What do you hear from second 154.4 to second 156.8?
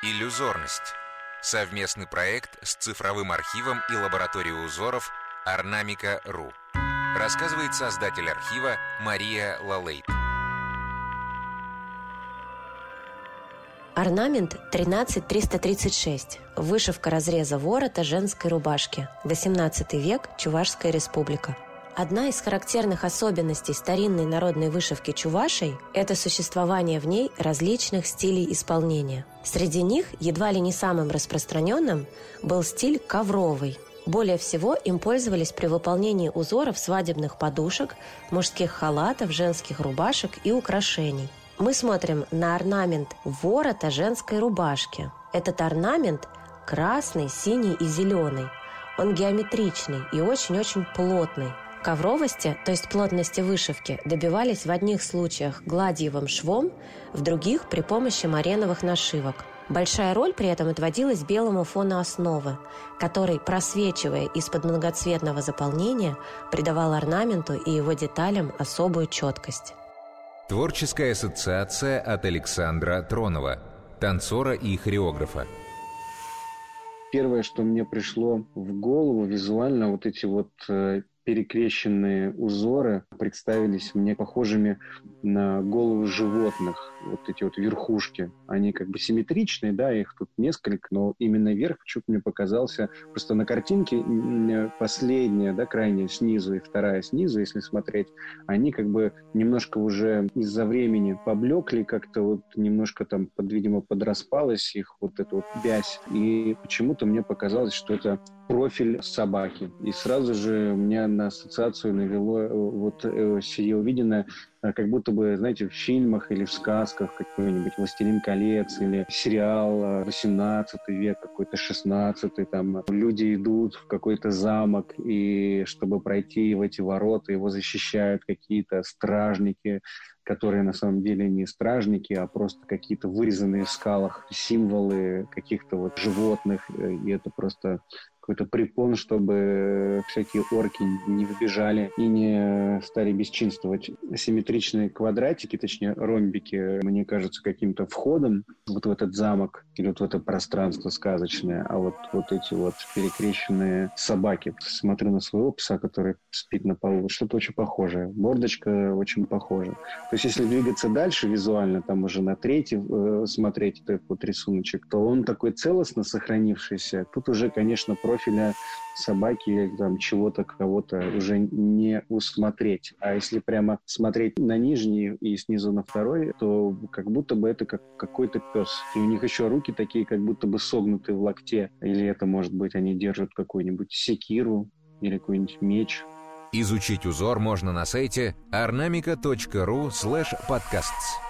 Смотрю на своего пса, который спит на